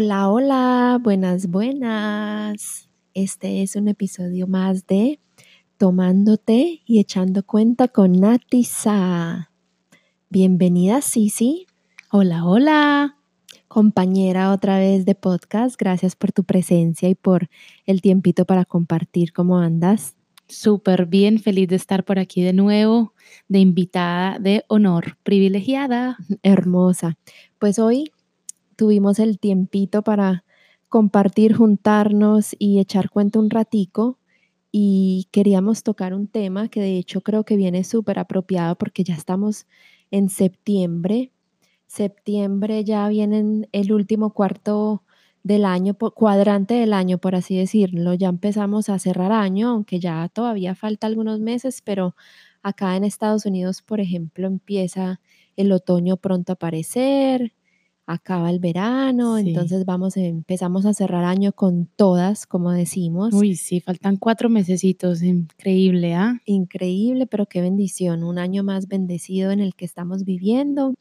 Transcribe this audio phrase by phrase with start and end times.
[0.00, 2.88] Hola, hola, buenas, buenas.
[3.14, 5.18] Este es un episodio más de
[5.76, 9.50] Tomándote y echando cuenta con Natisa.
[10.30, 11.66] Bienvenida, Sisi.
[12.12, 13.16] Hola, hola.
[13.66, 15.74] Compañera otra vez de podcast.
[15.76, 17.48] Gracias por tu presencia y por
[17.84, 20.14] el tiempito para compartir cómo andas.
[20.46, 23.14] Súper bien, feliz de estar por aquí de nuevo,
[23.48, 26.18] de invitada de honor, privilegiada.
[26.44, 27.18] Hermosa.
[27.58, 28.12] Pues hoy
[28.78, 30.44] tuvimos el tiempito para
[30.88, 34.18] compartir, juntarnos y echar cuenta un ratico
[34.70, 39.14] y queríamos tocar un tema que de hecho creo que viene súper apropiado porque ya
[39.14, 39.66] estamos
[40.12, 41.32] en septiembre.
[41.88, 45.02] Septiembre ya viene el último cuarto
[45.42, 48.14] del año, cuadrante del año, por así decirlo.
[48.14, 52.14] Ya empezamos a cerrar año, aunque ya todavía falta algunos meses, pero
[52.62, 55.20] acá en Estados Unidos, por ejemplo, empieza
[55.56, 57.52] el otoño pronto a aparecer,
[58.08, 63.34] acaba el verano, entonces vamos, empezamos a cerrar año con todas, como decimos.
[63.34, 66.40] Uy, sí, faltan cuatro mesecitos, increíble, ¿ah?
[66.46, 70.94] Increíble, pero qué bendición, un año más bendecido en el que estamos viviendo.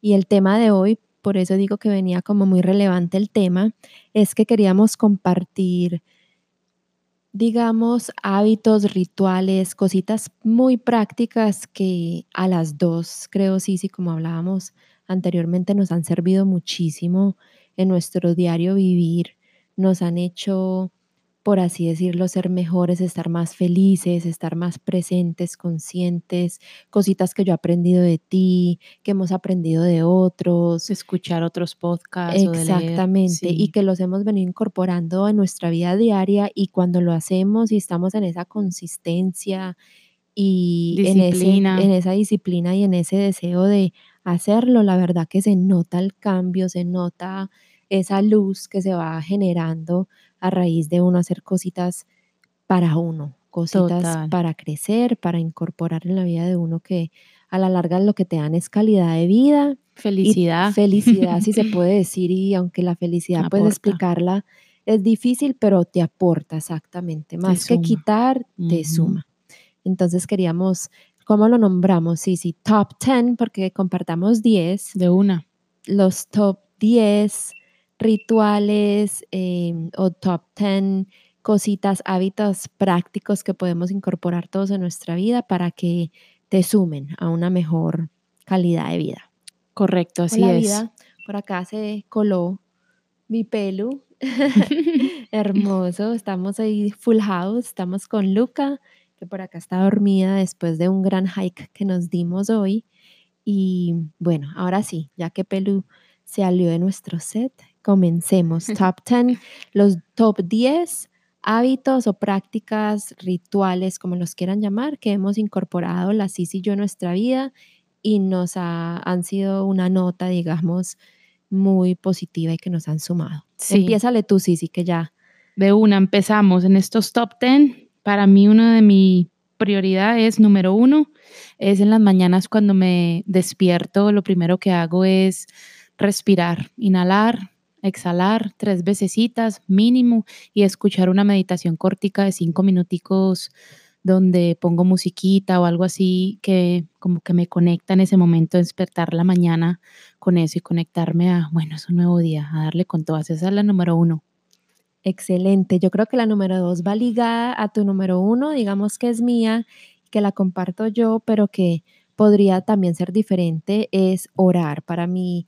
[0.00, 3.74] Y el tema de hoy, por eso digo que venía como muy relevante el tema,
[4.14, 6.02] es que queríamos compartir,
[7.32, 14.72] digamos, hábitos, rituales, cositas muy prácticas que a las dos, creo, sí, sí, como hablábamos
[15.06, 17.36] anteriormente nos han servido muchísimo
[17.76, 19.36] en nuestro diario vivir,
[19.76, 20.92] nos han hecho,
[21.42, 27.52] por así decirlo, ser mejores, estar más felices, estar más presentes, conscientes, cositas que yo
[27.52, 30.88] he aprendido de ti, que hemos aprendido de otros.
[30.90, 32.40] Escuchar otros podcasts.
[32.40, 37.72] Exactamente, y que los hemos venido incorporando en nuestra vida diaria y cuando lo hacemos
[37.72, 39.76] y estamos en esa consistencia
[40.36, 43.92] y en, en esa disciplina y en ese deseo de
[44.24, 47.50] hacerlo, la verdad que se nota el cambio, se nota
[47.88, 50.08] esa luz que se va generando
[50.40, 52.06] a raíz de uno hacer cositas
[52.66, 57.10] para uno, cositas para crecer, para incorporar en la vida de uno que
[57.50, 59.76] a la larga lo que te dan es calidad de vida.
[59.94, 60.72] Felicidad.
[60.72, 64.44] felicidad, si se puede decir, y aunque la felicidad, puedes explicarla,
[64.86, 67.38] es difícil, pero te aporta exactamente.
[67.38, 69.26] Más que quitar, te suma.
[69.84, 70.90] Entonces queríamos
[71.24, 72.20] ¿Cómo lo nombramos?
[72.20, 74.92] Sí, sí, top 10, porque compartamos 10.
[74.94, 75.46] De una.
[75.86, 77.52] Los top 10
[77.98, 81.06] rituales em, o top 10
[81.40, 86.10] cositas, hábitos prácticos que podemos incorporar todos en nuestra vida para que
[86.48, 88.10] te sumen a una mejor
[88.44, 89.30] calidad de vida.
[89.72, 90.62] Correcto, así es.
[90.62, 90.92] Vida.
[91.26, 92.60] Por acá se coló
[93.28, 94.04] mi pelo.
[95.32, 96.12] Hermoso.
[96.12, 97.66] Estamos ahí full house.
[97.66, 98.80] Estamos con Luca
[99.24, 102.84] que por acá está dormida después de un gran hike que nos dimos hoy.
[103.44, 105.84] Y bueno, ahora sí, ya que Pelu
[106.24, 107.52] se salió de nuestro set,
[107.82, 108.66] comencemos.
[108.78, 109.38] Top 10,
[109.72, 111.08] los top 10
[111.42, 116.72] hábitos o prácticas rituales, como los quieran llamar, que hemos incorporado la Cis y yo
[116.72, 117.52] en nuestra vida
[118.02, 120.98] y nos han sido una nota, digamos,
[121.50, 123.46] muy positiva y que nos han sumado.
[123.56, 123.76] Sí.
[123.76, 125.12] Empiézale tú, Cici, que ya.
[125.56, 129.26] De una, empezamos en estos top 10 para mí una de mis
[129.56, 131.10] prioridades, número uno,
[131.58, 135.46] es en las mañanas cuando me despierto, lo primero que hago es
[135.96, 137.50] respirar, inhalar,
[137.82, 143.50] exhalar tres vecesitas mínimo y escuchar una meditación cortica de cinco minuticos
[144.02, 149.14] donde pongo musiquita o algo así que como que me conecta en ese momento, despertar
[149.14, 149.80] la mañana
[150.18, 153.30] con eso y conectarme a, bueno, es un nuevo día, a darle con todas.
[153.30, 154.22] Esa es la número uno.
[155.04, 155.78] Excelente.
[155.78, 159.20] Yo creo que la número dos va ligada a tu número uno, digamos que es
[159.20, 159.66] mía,
[160.10, 161.84] que la comparto yo, pero que
[162.16, 164.82] podría también ser diferente, es orar.
[164.82, 165.46] Para mí,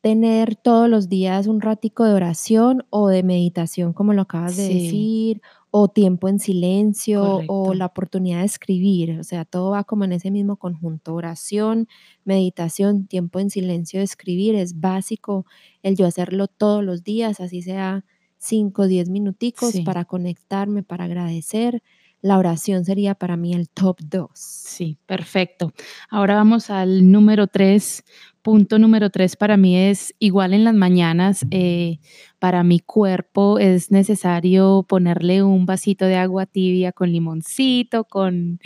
[0.00, 4.68] tener todos los días un ratico de oración o de meditación, como lo acabas de
[4.68, 9.18] decir, o tiempo en silencio, o la oportunidad de escribir.
[9.20, 11.14] O sea, todo va como en ese mismo conjunto.
[11.14, 11.86] Oración,
[12.24, 14.56] meditación, tiempo en silencio de escribir.
[14.56, 15.46] Es básico
[15.82, 18.04] el yo hacerlo todos los días, así sea
[18.44, 21.82] 5 o 10 minuticos para conectarme, para agradecer.
[22.20, 24.30] La oración sería para mí el top 2.
[24.32, 25.72] Sí, perfecto.
[26.08, 28.02] Ahora vamos al número 3.
[28.40, 31.46] Punto número 3 para mí es igual en las mañanas.
[31.50, 31.98] Eh,
[32.38, 38.58] para mi cuerpo es necesario ponerle un vasito de agua tibia con limoncito, con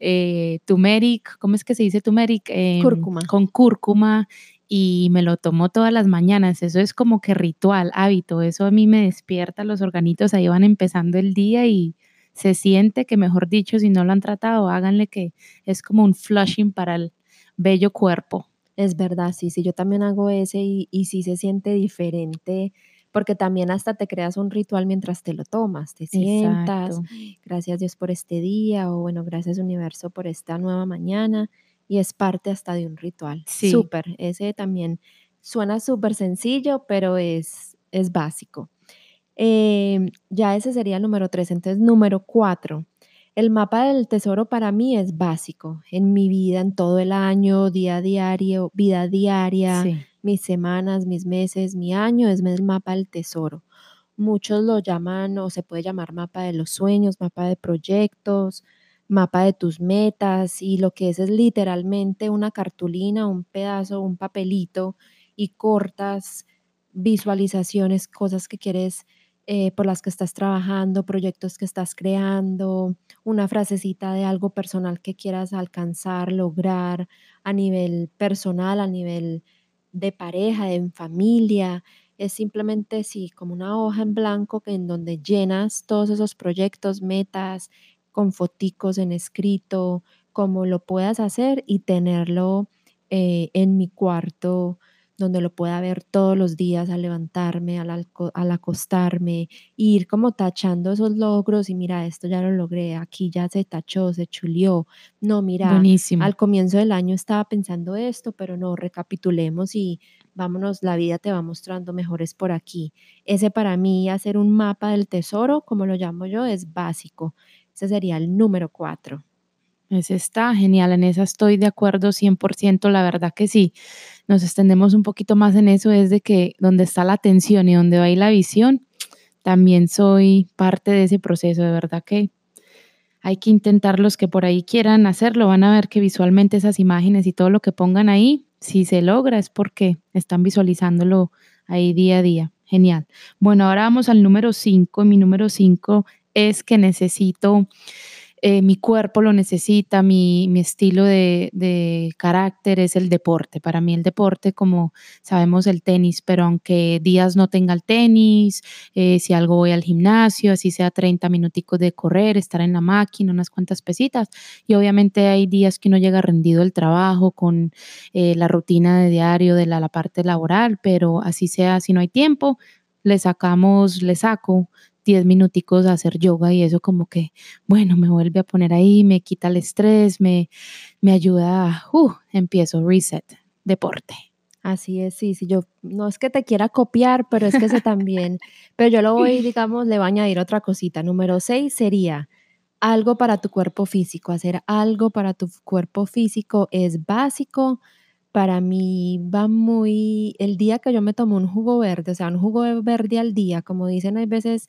[0.00, 1.38] eh, turmeric.
[1.38, 2.44] ¿Cómo es que se dice turmeric?
[2.48, 3.20] Em, cúrcuma.
[3.26, 4.28] Con cúrcuma
[4.68, 6.62] y me lo tomo todas las mañanas.
[6.62, 8.42] Eso es como que ritual, hábito.
[8.42, 11.94] Eso a mí me despierta, los organitos ahí van empezando el día y
[12.32, 15.32] se siente que, mejor dicho, si no lo han tratado, háganle que
[15.64, 17.12] es como un flushing para el
[17.56, 18.48] bello cuerpo.
[18.76, 22.72] Es verdad, sí, sí, yo también hago ese y, y sí se siente diferente
[23.10, 27.08] porque también hasta te creas un ritual mientras te lo tomas, te sientas, Exacto.
[27.42, 31.48] gracias Dios por este día o bueno, gracias universo por esta nueva mañana
[31.88, 33.44] y es parte hasta de un ritual.
[33.46, 33.70] Sí.
[33.70, 35.00] Súper, ese también
[35.40, 38.70] suena súper sencillo, pero es, es básico.
[39.36, 41.50] Em, ya ese sería el número 3.
[41.50, 42.86] Entonces, número 4.
[43.34, 47.70] El mapa del tesoro para mí es básico en mi vida, en todo el año,
[47.70, 49.96] día a diario, vida diaria, Sí.
[50.22, 53.62] mis semanas, mis meses, mi año, es el mapa del tesoro.
[54.16, 58.64] Muchos lo llaman o se puede llamar mapa de los sueños, mapa de proyectos,
[59.08, 64.16] mapa de tus metas y lo que es es literalmente una cartulina, un pedazo, un
[64.16, 64.96] papelito
[65.36, 66.46] y cortas
[66.92, 69.06] visualizaciones, cosas que quieres
[69.48, 75.00] eh, por las que estás trabajando, proyectos que estás creando, una frasecita de algo personal
[75.00, 77.08] que quieras alcanzar, lograr
[77.44, 79.44] a nivel personal, a nivel
[79.92, 81.84] de pareja, en familia.
[82.18, 87.70] Es simplemente, sí, como una hoja en blanco en donde llenas todos esos proyectos, metas,
[88.16, 90.02] con foticos en escrito,
[90.32, 92.70] como lo puedas hacer y tenerlo
[93.10, 94.78] eh, en mi cuarto
[95.18, 100.32] donde lo pueda ver todos los días al levantarme, al, al acostarme, y ir como
[100.32, 104.86] tachando esos logros y mira, esto ya lo logré, aquí ya se tachó, se chulió.
[105.20, 106.22] No, mira, Buenísimo.
[106.24, 110.00] al comienzo del año estaba pensando esto, pero no, recapitulemos y
[110.34, 112.92] vámonos, la vida te va mostrando mejores por aquí.
[113.24, 117.34] Ese para mí, hacer un mapa del tesoro, como lo llamo yo, es básico.
[117.76, 119.22] Ese sería el número cuatro.
[119.90, 123.74] Ese está genial, en esa estoy de acuerdo 100%, la verdad que sí.
[124.26, 127.74] Nos extendemos un poquito más en eso, es de que donde está la atención y
[127.74, 128.86] donde va la visión,
[129.42, 132.30] también soy parte de ese proceso, de verdad que
[133.20, 136.80] hay que intentar los que por ahí quieran hacerlo, van a ver que visualmente esas
[136.80, 141.30] imágenes y todo lo que pongan ahí, si se logra es porque están visualizándolo
[141.66, 142.52] ahí día a día.
[142.68, 143.06] Genial.
[143.38, 145.04] Bueno, ahora vamos al número 5.
[145.04, 146.04] Mi número 5
[146.36, 147.66] es que necesito
[148.42, 153.60] eh, mi cuerpo lo necesita, mi, mi estilo de, de carácter es el deporte.
[153.60, 154.92] Para mí el deporte, como
[155.22, 158.62] sabemos, el tenis, pero aunque días no tenga el tenis,
[158.94, 162.82] eh, si algo voy al gimnasio, así sea 30 minuticos de correr, estar en la
[162.82, 164.28] máquina, unas cuantas pesitas.
[164.66, 167.72] Y obviamente hay días que uno llega rendido del trabajo con
[168.12, 172.00] eh, la rutina de diario de la, la parte laboral, pero así sea, si no
[172.00, 172.58] hay tiempo,
[173.02, 174.68] le sacamos, le saco
[175.06, 177.32] 10 minuticos a hacer yoga y eso como que,
[177.66, 180.50] bueno, me vuelve a poner ahí, me quita el estrés, me,
[181.00, 183.24] me ayuda, a, uh, empiezo, reset,
[183.64, 184.14] deporte.
[184.62, 187.80] Así es, sí, sí, yo no es que te quiera copiar, pero es que ese
[187.80, 188.38] también,
[188.74, 191.04] pero yo lo voy, digamos, le voy a añadir otra cosita.
[191.04, 192.28] Número 6 sería
[192.80, 194.32] algo para tu cuerpo físico.
[194.32, 197.80] Hacer algo para tu cuerpo físico es básico.
[198.36, 202.28] Para mí va muy, el día que yo me tomo un jugo verde, o sea,
[202.28, 204.68] un jugo verde al día, como dicen, hay veces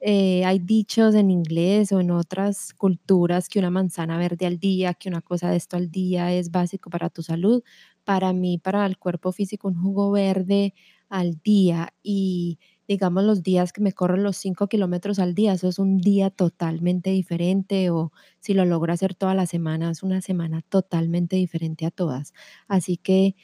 [0.00, 4.92] eh, hay dichos en inglés o en otras culturas que una manzana verde al día,
[4.94, 7.62] que una cosa de esto al día es básico para tu salud.
[8.04, 10.74] Para mí, para el cuerpo físico, un jugo verde
[11.08, 15.68] al día y digamos los días que me corro los 5 kilómetros al día, eso
[15.68, 20.20] es un día totalmente diferente o si lo logro hacer toda la semana, es una
[20.22, 22.32] semana totalmente diferente a todas.
[22.66, 23.36] Así que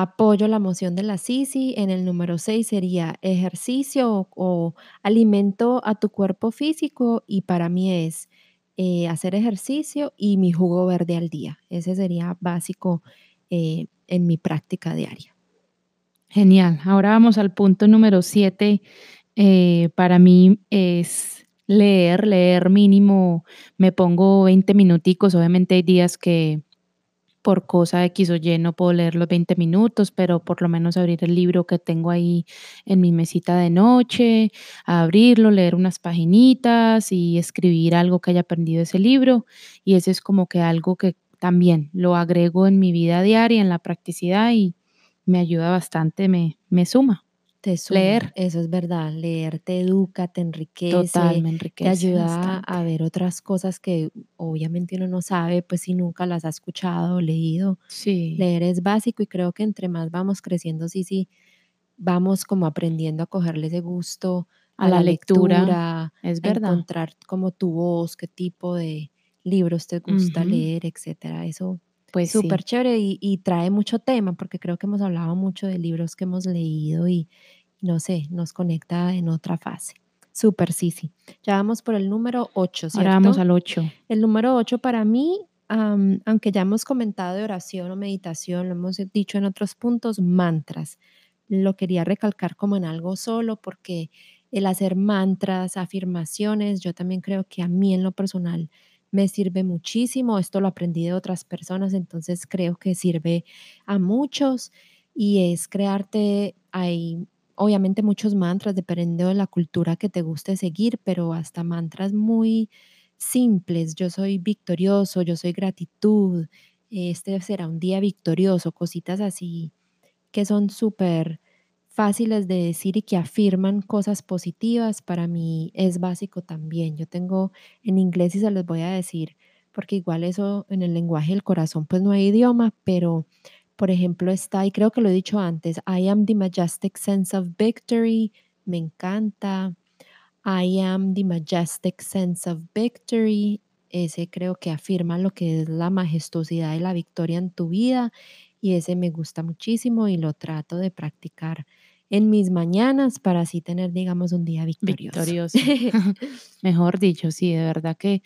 [0.00, 1.74] Apoyo la moción de la Sisi.
[1.76, 7.92] En el número 6 sería ejercicio o, alimento a tu cuerpo físico y para mí
[7.92, 8.28] es
[8.76, 11.58] eh, hacer ejercicio y mi jugo verde al día.
[11.68, 13.02] Ese sería básico
[13.50, 15.37] eh, en mi práctica diaria.
[16.30, 16.80] Genial.
[16.84, 18.82] Ahora vamos al punto número 7.
[19.36, 23.44] Eh, para mí es leer, leer mínimo,
[23.78, 25.34] me pongo 20 minuticos.
[25.34, 26.62] Obviamente hay días que
[27.42, 30.96] por cosa X o Y no puedo leer los 20 minutos, pero por lo menos
[30.98, 32.46] abrir el libro que tengo ahí
[32.86, 34.50] en mi mesita de noche,
[34.86, 39.46] abrirlo, leer unas paginitas y escribir algo que haya aprendido ese libro.
[39.84, 43.68] Y eso es como que algo que también lo agrego en mi vida diaria, en
[43.70, 44.74] la practicidad y
[45.28, 47.24] me ayuda bastante, me, me suma.
[47.60, 49.12] Te suma, Leer, eso es verdad.
[49.12, 50.40] Leer te educa, te
[50.88, 51.48] total, enriquece, me
[51.80, 52.60] te enriquece ayuda bastante.
[52.60, 57.16] a ver otras cosas que obviamente uno no sabe, pues si nunca las ha escuchado
[57.16, 57.78] o leído.
[57.86, 61.28] Sí, Leer es básico y creo que entre más vamos creciendo, sí, sí,
[61.96, 66.48] vamos como aprendiendo a cogerle ese gusto a a la la lectura, lectura, es a
[66.50, 66.86] verdad.
[66.88, 69.12] encontrar como tu voz, qué tipo de
[69.44, 71.46] libros te gusta Ujú, leer, etcétera.
[71.46, 71.80] Eso
[72.12, 75.66] Pues súper sí, chévere y, y trae mucho tema, porque creo que hemos hablado mucho
[75.66, 77.28] de libros que hemos leído y
[77.80, 79.94] no sé, nos conecta en otra fase.
[80.32, 81.10] Súper, sí, sí.
[81.42, 83.82] Ya vamos por el número 8, ahora vamos al 8.
[84.08, 88.96] El número 8 para mí, aunque ya hemos comentado de oración o meditación, lo hemos
[89.12, 90.98] dicho en otros puntos, mantras.
[91.48, 94.10] lo quería recalcar como en algo solo, porque
[94.50, 98.70] el hacer mantras, afirmaciones, yo también creo que a mí en lo personal
[99.10, 100.38] me sirve muchísimo.
[100.38, 103.44] Esto lo aprendí de otras personas, entonces creo que sirve
[103.86, 104.72] a muchos
[105.14, 110.98] y es crearte, hay obviamente muchos mantras, dependiendo de la cultura que te guste seguir,
[111.04, 112.70] pero hasta mantras muy
[113.16, 113.94] simples.
[113.96, 116.46] Yo soy victorioso, yo soy gratitud,
[116.90, 119.72] este será un día victorioso, cositas así
[120.32, 121.40] que son súper
[121.98, 126.96] fáciles de decir y que afirman cosas positivas, para mí es básico también.
[126.96, 127.50] Yo tengo
[127.82, 129.36] en inglés y se los voy a decir,
[129.72, 133.26] porque igual eso en el lenguaje del corazón pues no hay idioma, pero
[133.74, 137.36] por ejemplo está, y creo que lo he dicho antes, I am the majestic sense
[137.36, 138.32] of victory,
[138.64, 139.74] me encanta.
[140.44, 145.90] I am the majestic sense of victory, ese creo que afirma lo que es la
[145.90, 148.12] majestuosidad y la victoria en tu vida
[148.60, 151.66] y ese me gusta muchísimo y lo trato de practicar
[152.10, 155.20] en mis mañanas para así tener, digamos, un día victorioso.
[155.20, 155.58] Victorioso.
[156.62, 158.22] Mejor dicho, sí, de verdad que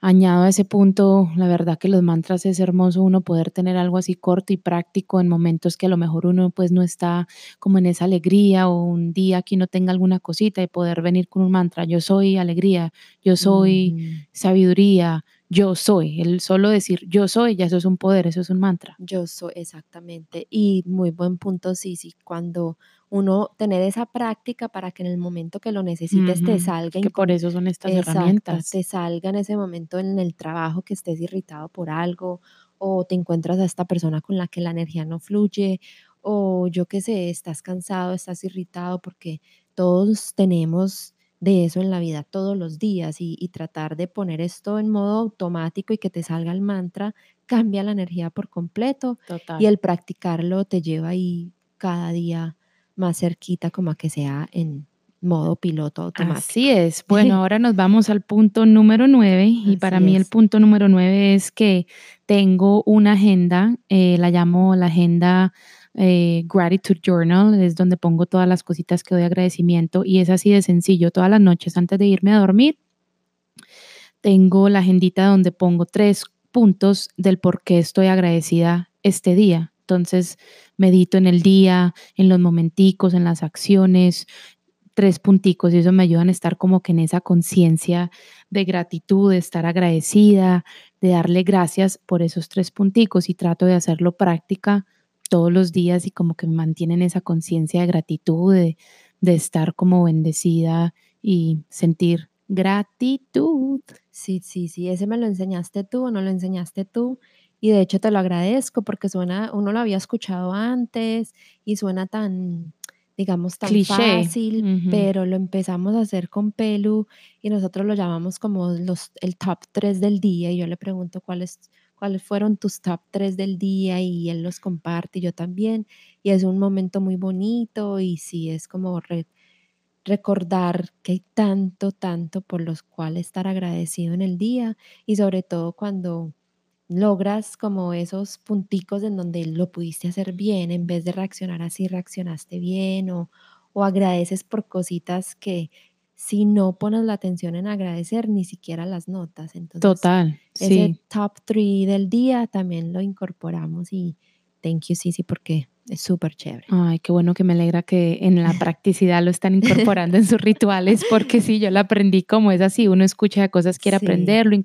[0.00, 3.98] añado a ese punto, la verdad que los mantras es hermoso uno poder tener algo
[3.98, 7.28] así corto y práctico en momentos que a lo mejor uno pues no está
[7.58, 11.28] como en esa alegría o un día que no tenga alguna cosita y poder venir
[11.28, 12.92] con un mantra, yo soy alegría,
[13.22, 18.28] yo soy sabiduría, yo soy, el solo decir yo soy, ya eso es un poder,
[18.28, 18.94] eso es un mantra.
[19.00, 20.46] Yo soy, exactamente.
[20.48, 22.78] Y muy buen punto, sí, sí, cuando
[23.08, 27.00] uno tener esa práctica para que en el momento que lo necesites te salga.
[27.00, 28.70] Que por eso son estas herramientas.
[28.70, 32.40] Te salga en ese momento en el trabajo que estés irritado por algo
[32.78, 35.80] o te encuentras a esta persona con la que la energía no fluye
[36.20, 39.40] o yo qué sé, estás cansado, estás irritado porque
[39.74, 44.78] todos tenemos de eso en la vida todos los días y, tratar de poner esto
[44.78, 47.14] en modo automático y que te salga el mantra
[47.46, 49.18] cambia la energía por completo
[49.58, 52.56] y el practicarlo te lleva ahí cada día
[52.94, 54.86] más cerquita como a que sea en
[55.20, 56.38] modo piloto automático.
[56.38, 57.04] Así es.
[57.08, 61.34] Bueno, ahora nos vamos al punto número nueve y para mí el punto número nueve
[61.34, 61.86] es que
[62.26, 65.52] tengo una agenda, eh, la llamo la agenda
[65.94, 70.50] eh, Gratitude Journal, es donde pongo todas las cositas que doy agradecimiento y es así
[70.50, 71.10] de sencillo.
[71.10, 72.78] Todas las noches antes de irme a dormir,
[74.20, 79.72] tengo la agendita donde pongo tres puntos del por qué estoy agradecida este día.
[79.80, 80.38] Entonces,
[80.76, 84.26] medito en el día, en los momenticos, en las acciones,
[84.94, 88.10] tres punticos y eso me ayudan a estar como que en esa conciencia
[88.50, 90.64] de gratitud, de estar agradecida,
[91.00, 94.86] de darle gracias por esos tres punticos y trato de hacerlo práctica
[95.30, 98.76] todos los días y como que mantienen esa conciencia de gratitud, de,
[99.22, 103.80] estar como bendecida y sentir gratitud.
[104.10, 107.18] Sí, sí, sí, ese me lo enseñaste tú o no lo enseñaste tú.
[107.60, 111.34] Y de hecho te lo agradezco porque suena, uno lo había escuchado antes
[111.64, 112.72] y suena tan,
[113.16, 117.06] digamos, tan fácil, pero lo empezamos a hacer con Pelu
[117.40, 121.20] y nosotros lo llamamos como los, el top 3 del día y yo le pregunto
[121.20, 121.60] cuál es
[122.00, 125.86] cuáles fueron tus top 3 del día y él los comparte yo también.
[126.24, 129.00] Y es un momento muy bonito y sí, es como
[130.04, 134.76] recordar que hay tanto, tanto por los cuales estar agradecido en el día
[135.06, 136.32] y sobre todo cuando
[136.88, 141.88] logras como esos punticos en donde lo pudiste hacer bien, en vez de reaccionar así,
[141.88, 143.30] reaccionaste bien o,
[143.72, 145.70] o agradeces por cositas que
[146.20, 149.56] si no pones la atención en agradecer, ni siquiera las notas.
[149.56, 150.38] Entonces, Total.
[150.60, 154.18] Ese top 3 del día también lo incorporamos y
[154.60, 156.66] thank you, Sisi, porque es súper chévere.
[156.68, 160.38] Ay, qué bueno que me alegra que en la practicidad lo están incorporando en sus
[160.38, 164.58] rituales, porque sí, yo lo aprendí como es así, uno escucha cosas, quiere aprender, lo,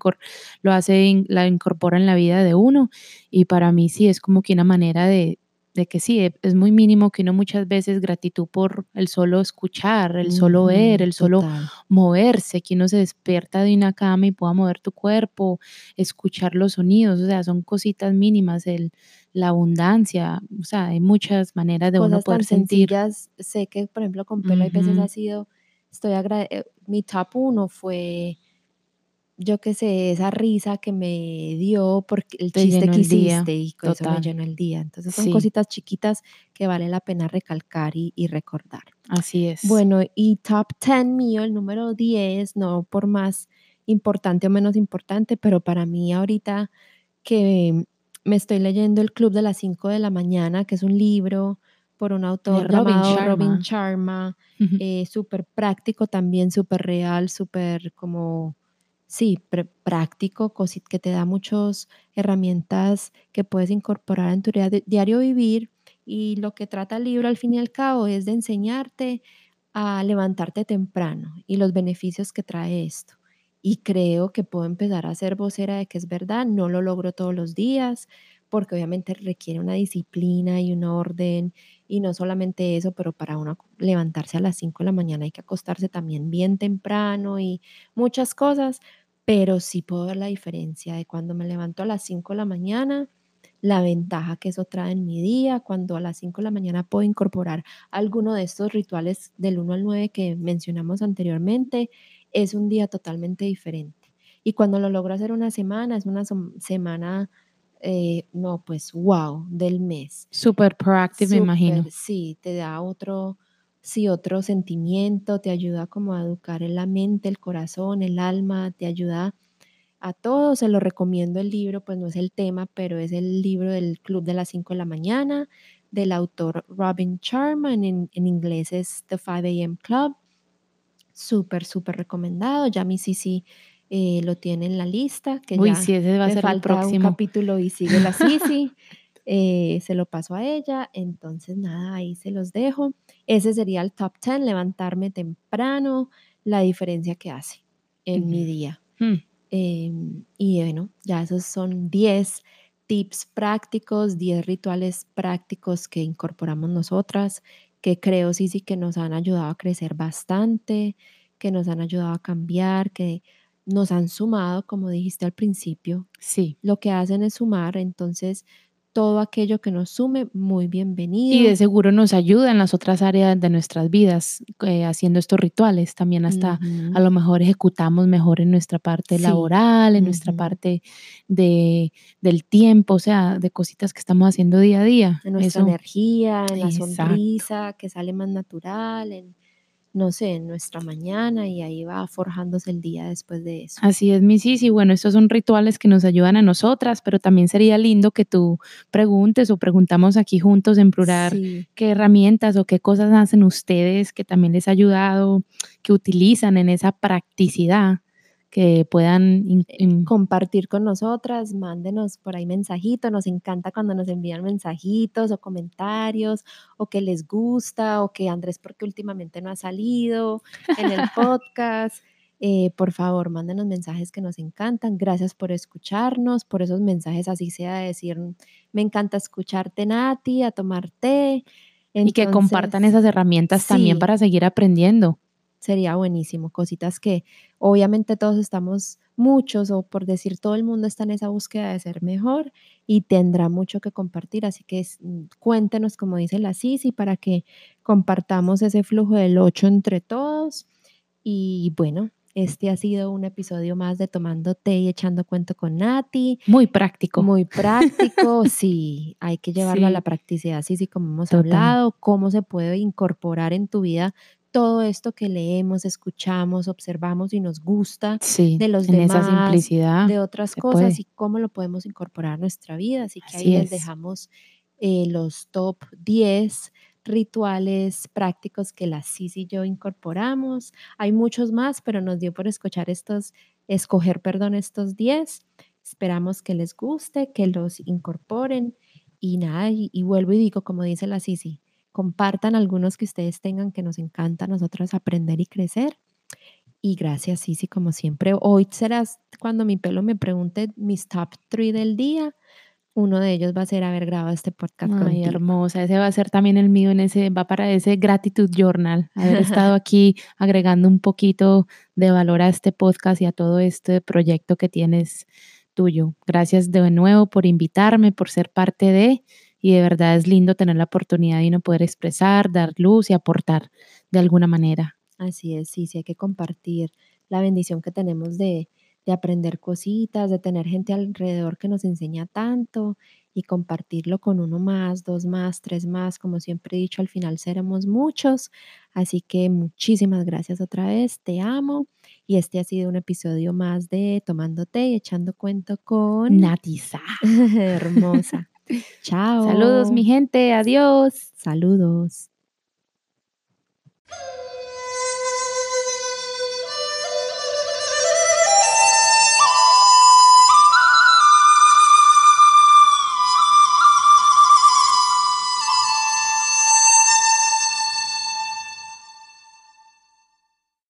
[0.61, 2.89] lo hace, la incorpora en la vida de uno
[3.31, 5.39] y para mí sí es como que una manera de,
[5.75, 9.41] de que sí, e, es muy mínimo que uno muchas veces gratitud por el solo
[9.41, 11.43] escuchar, el solo ver, el solo
[11.89, 15.59] moverse, que uno se despierta de una cama y pueda mover tu cuerpo,
[15.97, 18.93] escuchar los sonidos, o sea, son cositas mínimas, el,
[19.33, 22.89] la abundancia, o sea, hay muchas maneras de uno poder sentir.
[23.37, 25.49] Sé que, por ejemplo, con pelo hay veces ha sido,
[25.91, 28.37] estoy eh, mi top uno fue
[29.37, 33.91] yo qué sé, esa risa que me dio porque el chiste que hiciste y con
[33.91, 34.79] eso me llenó el día.
[34.79, 36.23] Entonces son cositas chiquitas
[36.53, 38.83] que vale la pena recalcar y, recordar.
[39.09, 39.67] Así es.
[39.67, 43.49] Bueno, y top 10 mío, el número 10, no por más
[43.85, 46.71] importante o menos importante, pero para mí ahorita
[47.23, 47.85] que
[48.23, 51.59] me estoy leyendo El Club de las 5 de la mañana, que es un libro
[51.97, 54.37] por un autor llamado Robin Sharma,
[54.79, 58.55] eh, súper práctico también, súper real, súper como
[59.07, 59.37] sí,
[59.83, 60.53] práctico,
[60.89, 64.51] que te da muchas herramientas que puedes incorporar en tu
[64.85, 65.69] diario vivir
[66.05, 69.21] Y lo que trata el libro al fin y al cabo es de enseñarte
[69.73, 73.15] a levantarte temprano y los beneficios que trae esto.
[73.61, 77.13] Y creo que puedo empezar a ser vocera de que es verdad, no lo logro
[77.13, 78.07] todos los días,
[78.55, 81.53] porque obviamente requiere una disciplina y un orden,
[81.89, 85.31] y no solamente eso, pero para uno levantarse a las 5 de la mañana hay
[85.31, 87.59] que acostarse también bien temprano y
[87.95, 88.79] muchas cosas,
[89.25, 92.45] pero sí puedo ver la diferencia de cuando me levanto a las 5 de la
[92.45, 93.09] mañana
[93.59, 96.83] la ventaja que eso trae en mi día, cuando a las 5 de la mañana
[96.87, 101.89] puedo incorporar alguno de estos rituales del 1 al 9 que mencionamos anteriormente,
[102.31, 104.13] es un día totalmente diferente.
[104.45, 106.23] Y cuando lo logro hacer una semana, es una
[106.59, 107.29] semana,
[107.81, 110.27] eh, no, pues wow, del mes.
[110.31, 111.85] Súper proactive, me imagino.
[111.91, 113.37] Sí, te da otro,
[113.81, 118.71] sí, otro sentimiento, te ayuda como a educar en la mente, el corazón, el alma,
[118.71, 119.33] te ayuda
[120.05, 123.41] a todos se lo recomiendo el libro, pues no es el tema, pero es el
[123.41, 125.49] libro del Club de las 5 de la mañana,
[125.89, 130.15] del autor Robin Charman, en, inglés es The 5 AM Club.
[131.11, 132.67] Súper, súper recomendado.
[132.67, 133.45] Ya mi Sisi
[133.97, 136.73] eh, lo tiene en la lista, que Uy, ya sí, ese va a ser falta
[136.73, 137.07] el próximo.
[137.07, 138.11] un capítulo y sigue la
[138.59, 138.73] Sisi.
[139.25, 142.91] Eh, se lo paso a ella, entonces nada, ahí se los dejo.
[143.25, 146.09] Ese sería el top 10, levantarme temprano,
[146.43, 147.63] la diferencia que hace
[148.03, 148.81] en mi día.
[149.49, 152.43] Em, y bueno, ya esos son 10
[152.87, 157.43] tips prácticos, 10 rituales prácticos que incorporamos nosotras,
[157.79, 160.97] que creo sí, sí que nos han ayudado a crecer bastante,
[161.37, 163.23] que nos han ayudado a cambiar, que
[163.65, 166.07] nos han sumado, como dijiste al principio.
[166.19, 166.57] Sí.
[166.61, 168.45] Lo que hacen es sumar, entonces
[168.95, 171.37] todo aquello que nos sume, muy bienvenido.
[171.37, 175.37] Y de seguro nos ayuda en las otras áreas de nuestras vidas eh, haciendo estos
[175.37, 175.95] rituales.
[175.95, 176.61] También hasta
[176.93, 180.81] a lo mejor ejecutamos mejor en nuestra parte laboral, en nuestra parte
[181.27, 185.21] de, del tiempo, o sea, de cositas que estamos haciendo día a día.
[185.25, 189.35] En nuestra energía, en la sonrisa que sale más natural, en
[189.95, 193.79] no sé, en nuestra mañana y ahí va forjándose el día después de eso.
[193.81, 197.47] Así es, mi y Bueno, estos son rituales que nos ayudan a nosotras, pero también
[197.47, 198.59] sería lindo que tú
[198.91, 204.25] preguntes o preguntamos aquí juntos en plural qué herramientas o qué cosas hacen ustedes que
[204.25, 205.43] también les ha ayudado,
[205.81, 208.01] que utilizan en esa practicidad
[208.49, 209.65] que puedan
[210.05, 216.45] compartir con nosotras, mándenos por ahí mensajitos, nos encanta cuando nos envían mensajitos o comentarios
[216.77, 220.41] o que les gusta o que Andrés porque últimamente no ha salido
[220.77, 222.03] en el podcast.
[222.39, 224.97] Eh, por favor, mándenos mensajes que nos encantan.
[224.97, 228.19] Gracias por escucharnos, por esos mensajes, así sea de decir,
[228.71, 231.43] me encanta escucharte, Nati, a tomarte.
[231.93, 235.17] y que compartan esas herramientas también para seguir aprendiendo
[235.65, 236.49] sería buenísimo.
[236.51, 237.23] Cositas que
[237.57, 241.79] obviamente todos estamos, muchos o por decir todo el mundo está en esa búsqueda de
[241.79, 242.51] ser mejor
[242.85, 244.45] y tendrá mucho que compartir.
[244.45, 244.85] Así que
[245.39, 247.45] cuéntenos, como dice la Sisi, para que
[247.83, 250.67] compartamos ese flujo del 8 entre todos.
[251.23, 255.77] Y bueno, este ha sido un episodio más de Tomando Té y Echando Cuento con
[255.77, 256.37] Nati.
[256.47, 257.23] Muy práctico.
[257.23, 259.15] Muy práctico, sí.
[259.21, 263.53] Hay que llevarlo a la practicidad, sí, sí, como hemos hablado, cómo se puede incorporar
[263.53, 264.13] en tu vida
[264.55, 270.17] todo esto que leemos, escuchamos, observamos y nos gusta de los demás, esa simplicidad de
[270.17, 273.03] otras cosas y cómo lo podemos incorporar a nuestra vida.
[273.03, 274.29] Así que ahí les dejamos
[274.77, 276.71] eh, los top 10
[277.03, 280.71] rituales prácticos que la Cis y yo incorporamos.
[280.97, 283.33] Hay muchos más, pero nos dio por escuchar estos,
[283.67, 285.41] escoger, perdón, estos 10.
[285.83, 288.77] Esperamos que les guste, que los incorporen
[289.19, 291.59] y nada, y, y vuelvo y digo, como dice la Sisi,
[291.95, 295.97] compartan algunos que ustedes tengan que nos encanta a nosotros aprender y crecer.
[296.81, 298.33] Y gracias, Sisi, como siempre.
[298.37, 302.35] Hoy serás cuando mi pelo me pregunte mis top 3 del día.
[302.95, 305.83] Uno de ellos va a ser haber grabado este podcast Ay, hermosa.
[305.83, 309.09] Ese va a ser también el mío en ese, va para ese gratitude journal.
[309.15, 314.01] Haber estado aquí agregando un poquito de valor a este podcast y a todo este
[314.01, 315.27] proyecto que tienes
[315.73, 316.13] tuyo.
[316.27, 319.23] Gracias de nuevo por invitarme, por ser parte de
[319.65, 323.13] y de verdad es lindo tener la oportunidad de no poder expresar, dar luz y
[323.13, 323.71] aportar
[324.11, 324.99] de alguna manera.
[325.17, 326.91] Así es, sí, sí hay que compartir
[327.29, 328.69] la bendición que tenemos de,
[329.07, 332.95] de aprender cositas, de tener gente alrededor que nos enseña tanto
[333.33, 337.39] y compartirlo con uno más, dos más, tres más, como siempre he dicho, al final
[337.39, 338.51] seremos muchos.
[338.93, 341.87] Así que muchísimas gracias otra vez, te amo.
[342.27, 347.01] Y este ha sido un episodio más de Tomándote y echando cuento con Natisa.
[347.57, 348.51] Hermosa.
[349.01, 349.43] Chao.
[349.43, 350.51] Saludos, mi gente.
[350.51, 351.31] Adiós.
[351.35, 352.29] Saludos.